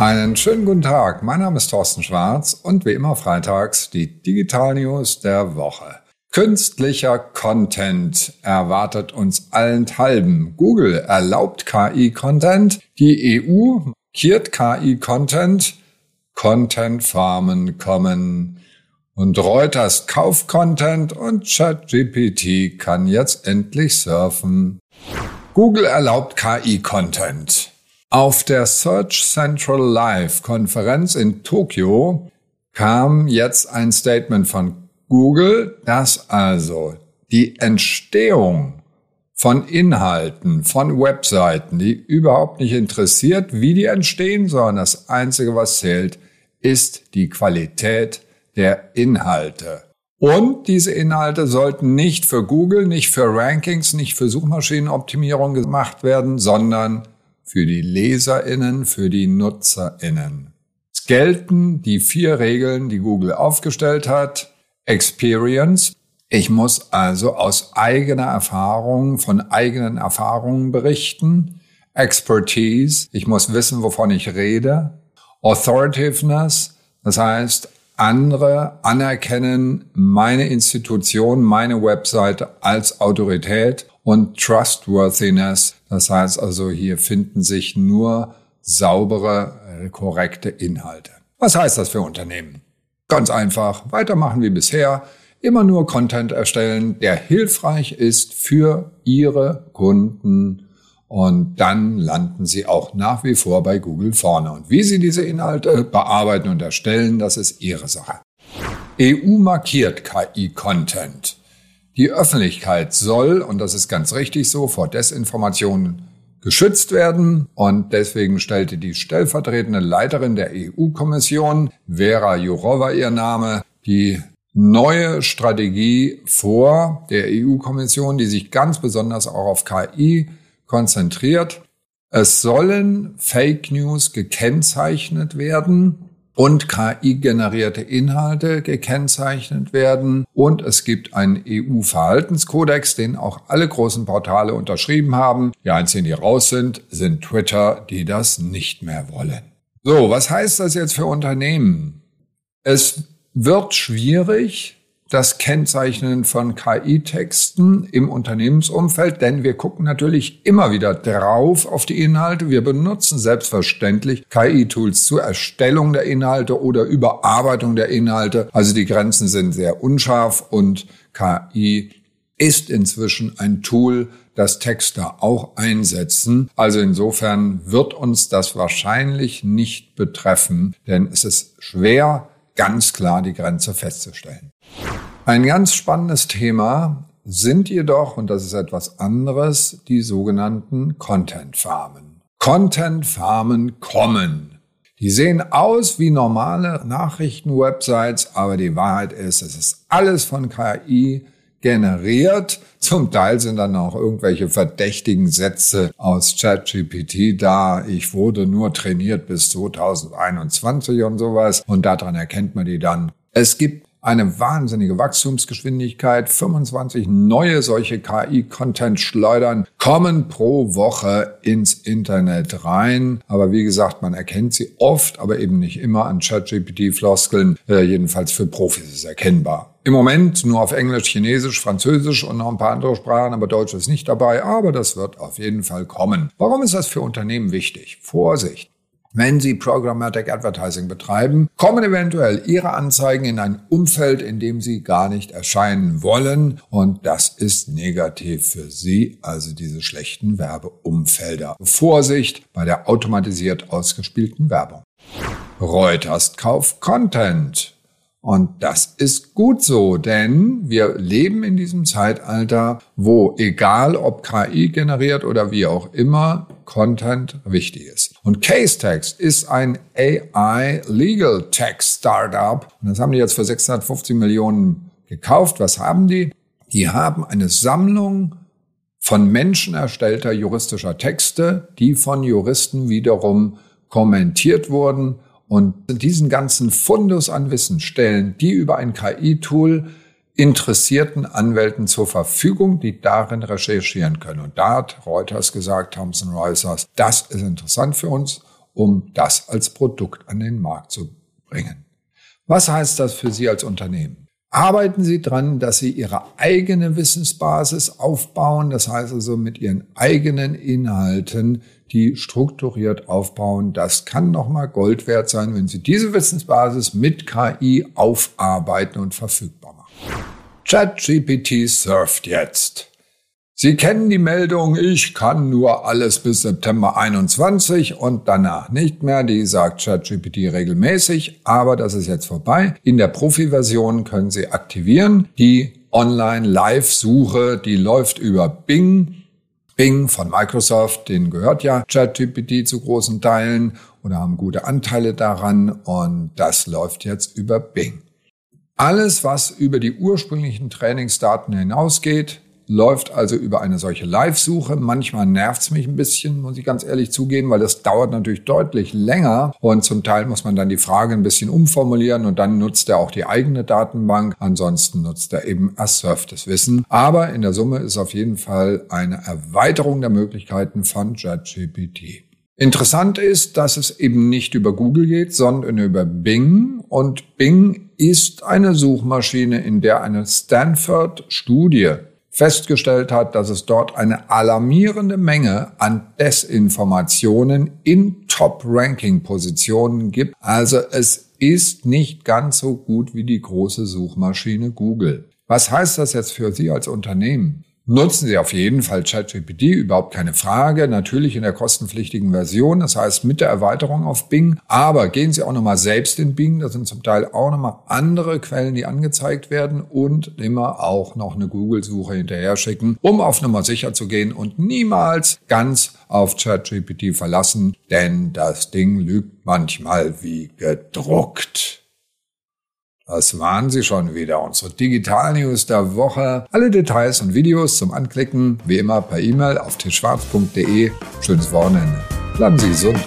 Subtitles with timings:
[0.00, 1.22] Einen schönen guten Tag.
[1.22, 5.96] Mein Name ist Thorsten Schwarz und wie immer freitags die Digital News der Woche.
[6.30, 10.54] Künstlicher Content erwartet uns allenthalben.
[10.56, 12.80] Google erlaubt KI-Content.
[12.98, 15.74] Die EU markiert KI-Content.
[16.32, 18.62] Content-Farmen kommen.
[19.12, 24.78] Und Reuters kauft Content und ChatGPT kann jetzt endlich surfen.
[25.52, 27.70] Google erlaubt KI-Content.
[28.12, 32.28] Auf der Search Central Live Konferenz in Tokio
[32.72, 36.96] kam jetzt ein Statement von Google, dass also
[37.30, 38.82] die Entstehung
[39.32, 45.78] von Inhalten, von Webseiten, die überhaupt nicht interessiert, wie die entstehen, sondern das Einzige, was
[45.78, 46.18] zählt,
[46.58, 48.22] ist die Qualität
[48.56, 49.84] der Inhalte.
[50.18, 56.40] Und diese Inhalte sollten nicht für Google, nicht für Rankings, nicht für Suchmaschinenoptimierung gemacht werden,
[56.40, 57.04] sondern
[57.50, 60.52] für die Leserinnen, für die Nutzerinnen.
[60.94, 64.54] Es gelten die vier Regeln, die Google aufgestellt hat.
[64.84, 65.92] Experience.
[66.28, 71.60] Ich muss also aus eigener Erfahrung, von eigenen Erfahrungen berichten.
[71.92, 73.08] Expertise.
[73.10, 75.00] Ich muss wissen, wovon ich rede.
[75.42, 76.76] Authoritiveness.
[77.02, 85.76] Das heißt, andere anerkennen meine Institution, meine Webseite als Autorität und Trustworthiness.
[85.88, 91.12] Das heißt also, hier finden sich nur saubere, äh, korrekte Inhalte.
[91.38, 92.60] Was heißt das für Unternehmen?
[93.06, 95.04] Ganz einfach, weitermachen wie bisher,
[95.40, 100.66] immer nur Content erstellen, der hilfreich ist für Ihre Kunden
[101.06, 104.50] und dann landen Sie auch nach wie vor bei Google vorne.
[104.50, 108.18] Und wie Sie diese Inhalte bearbeiten und erstellen, das ist Ihre Sache.
[109.00, 111.39] EU markiert KI-Content.
[112.00, 116.08] Die Öffentlichkeit soll, und das ist ganz richtig so, vor Desinformationen
[116.40, 117.48] geschützt werden.
[117.54, 124.18] Und deswegen stellte die stellvertretende Leiterin der EU-Kommission, Vera Jourova ihr Name, die
[124.54, 130.30] neue Strategie vor der EU-Kommission, die sich ganz besonders auch auf KI
[130.64, 131.60] konzentriert.
[132.08, 136.09] Es sollen Fake News gekennzeichnet werden
[136.40, 140.24] und KI-generierte Inhalte gekennzeichnet werden.
[140.32, 145.52] Und es gibt einen EU-Verhaltenskodex, den auch alle großen Portale unterschrieben haben.
[145.64, 149.42] Die einzigen, die raus sind, sind Twitter, die das nicht mehr wollen.
[149.82, 152.00] So, was heißt das jetzt für Unternehmen?
[152.62, 153.02] Es
[153.34, 154.79] wird schwierig,
[155.10, 162.00] das Kennzeichnen von KI-Texten im Unternehmensumfeld, denn wir gucken natürlich immer wieder drauf auf die
[162.00, 162.48] Inhalte.
[162.48, 168.48] Wir benutzen selbstverständlich KI-Tools zur Erstellung der Inhalte oder Überarbeitung der Inhalte.
[168.52, 171.90] Also die Grenzen sind sehr unscharf und KI
[172.38, 176.48] ist inzwischen ein Tool, das Texter auch einsetzen.
[176.56, 183.32] Also insofern wird uns das wahrscheinlich nicht betreffen, denn es ist schwer, ganz klar die
[183.32, 184.50] Grenze festzustellen.
[185.26, 192.22] Ein ganz spannendes Thema sind jedoch, und das ist etwas anderes, die sogenannten Content Farmen.
[192.38, 194.58] Content Farmen kommen.
[194.98, 201.26] Die sehen aus wie normale Nachrichtenwebsites, aber die Wahrheit ist, es ist alles von KI
[201.60, 202.60] generiert.
[202.78, 207.84] Zum Teil sind dann auch irgendwelche verdächtigen Sätze aus ChatGPT da.
[207.86, 211.62] Ich wurde nur trainiert bis 2021 und sowas.
[211.66, 213.12] Und daran erkennt man die dann.
[213.32, 216.28] Es gibt eine wahnsinnige Wachstumsgeschwindigkeit.
[216.28, 223.22] 25 neue solche KI-Content-Schleudern kommen pro Woche ins Internet rein.
[223.28, 227.58] Aber wie gesagt, man erkennt sie oft, aber eben nicht immer an ChatGPT-Floskeln.
[227.68, 229.69] Äh, jedenfalls für Profis ist es erkennbar.
[229.82, 233.72] Im Moment nur auf Englisch, Chinesisch, Französisch und noch ein paar andere Sprachen, aber Deutsch
[233.72, 234.42] ist nicht dabei.
[234.44, 236.30] Aber das wird auf jeden Fall kommen.
[236.36, 237.98] Warum ist das für Unternehmen wichtig?
[238.02, 238.70] Vorsicht.
[239.12, 244.84] Wenn Sie Programmatic Advertising betreiben, kommen eventuell Ihre Anzeigen in ein Umfeld, in dem Sie
[244.84, 246.60] gar nicht erscheinen wollen.
[246.68, 251.56] Und das ist negativ für Sie, also diese schlechten Werbeumfelder.
[251.60, 254.84] Vorsicht bei der automatisiert ausgespielten Werbung.
[255.60, 257.79] Reuters kauft Content.
[258.22, 264.68] Und das ist gut so, denn wir leben in diesem Zeitalter, wo egal ob KI
[264.68, 268.14] generiert oder wie auch immer, Content wichtig ist.
[268.22, 272.68] Und Casetext ist ein AI Legal Tech Startup.
[272.82, 275.58] Und das haben die jetzt für 650 Millionen gekauft.
[275.58, 276.30] Was haben die?
[276.72, 278.36] Die haben eine Sammlung
[278.98, 283.56] von Menschen erstellter juristischer Texte, die von Juristen wiederum
[283.88, 289.90] kommentiert wurden und diesen ganzen Fundus an Wissen stellen die über ein KI-Tool
[290.36, 294.40] interessierten Anwälten zur Verfügung, die darin recherchieren können.
[294.40, 298.42] Und da hat Reuters gesagt, Thomson Reuters, das ist interessant für uns
[298.74, 301.10] um das als Produkt an den Markt zu
[301.48, 301.84] bringen.
[302.46, 304.28] Was heißt das für Sie als Unternehmen?
[304.50, 310.54] Arbeiten Sie dran, dass Sie Ihre eigene Wissensbasis aufbauen, das heißt also mit Ihren eigenen
[310.54, 311.62] Inhalten,
[311.92, 313.72] die strukturiert aufbauen.
[313.72, 319.74] Das kann nochmal Gold wert sein, wenn Sie diese Wissensbasis mit KI aufarbeiten und verfügbar
[319.74, 320.24] machen.
[320.64, 322.90] ChatGPT surft jetzt.
[323.62, 329.22] Sie kennen die Meldung, ich kann nur alles bis September 21 und danach nicht mehr.
[329.22, 332.74] Die sagt ChatGPT regelmäßig, aber das ist jetzt vorbei.
[332.84, 335.28] In der Profi-Version können Sie aktivieren.
[335.38, 339.19] Die Online-Live-Suche, die läuft über Bing.
[339.80, 345.70] Bing von Microsoft, den gehört ja ChatGPT zu großen Teilen oder haben gute Anteile daran
[345.70, 348.02] und das läuft jetzt über Bing.
[348.76, 354.76] Alles, was über die ursprünglichen Trainingsdaten hinausgeht, läuft also über eine solche Live-Suche.
[354.76, 358.92] Manchmal nervt's mich ein bisschen, muss ich ganz ehrlich zugeben, weil das dauert natürlich deutlich
[358.92, 362.88] länger und zum Teil muss man dann die Frage ein bisschen umformulieren und dann nutzt
[362.88, 364.36] er auch die eigene Datenbank.
[364.38, 366.84] Ansonsten nutzt er eben assurftes Wissen.
[366.88, 372.24] Aber in der Summe ist auf jeden Fall eine Erweiterung der Möglichkeiten von JetGPT.
[372.56, 376.84] Interessant ist, dass es eben nicht über Google geht, sondern über Bing.
[376.88, 381.96] Und Bing ist eine Suchmaschine, in der eine Stanford-Studie
[382.40, 390.34] festgestellt hat, dass es dort eine alarmierende Menge an Desinformationen in Top-Ranking-Positionen gibt.
[390.40, 395.28] Also es ist nicht ganz so gut wie die große Suchmaschine Google.
[395.48, 397.66] Was heißt das jetzt für Sie als Unternehmen?
[397.92, 400.86] Nutzen Sie auf jeden Fall ChatGPT, überhaupt keine Frage.
[400.86, 404.60] Natürlich in der kostenpflichtigen Version, das heißt mit der Erweiterung auf Bing.
[404.68, 406.60] Aber gehen Sie auch nochmal selbst in Bing.
[406.60, 411.34] Das sind zum Teil auch nochmal andere Quellen, die angezeigt werden und immer auch noch
[411.34, 417.16] eine Google-Suche hinterher schicken, um auf Nummer sicher zu gehen und niemals ganz auf ChatGPT
[417.16, 421.79] verlassen, denn das Ding lügt manchmal wie gedruckt.
[423.10, 426.46] Das waren sie schon wieder, unsere Digital-News der Woche.
[426.52, 430.92] Alle Details und Videos zum Anklicken, wie immer per E-Mail auf tischschwarz.de.
[431.20, 432.04] Schönes Wochenende.
[432.36, 433.00] Bleiben Sie gesund.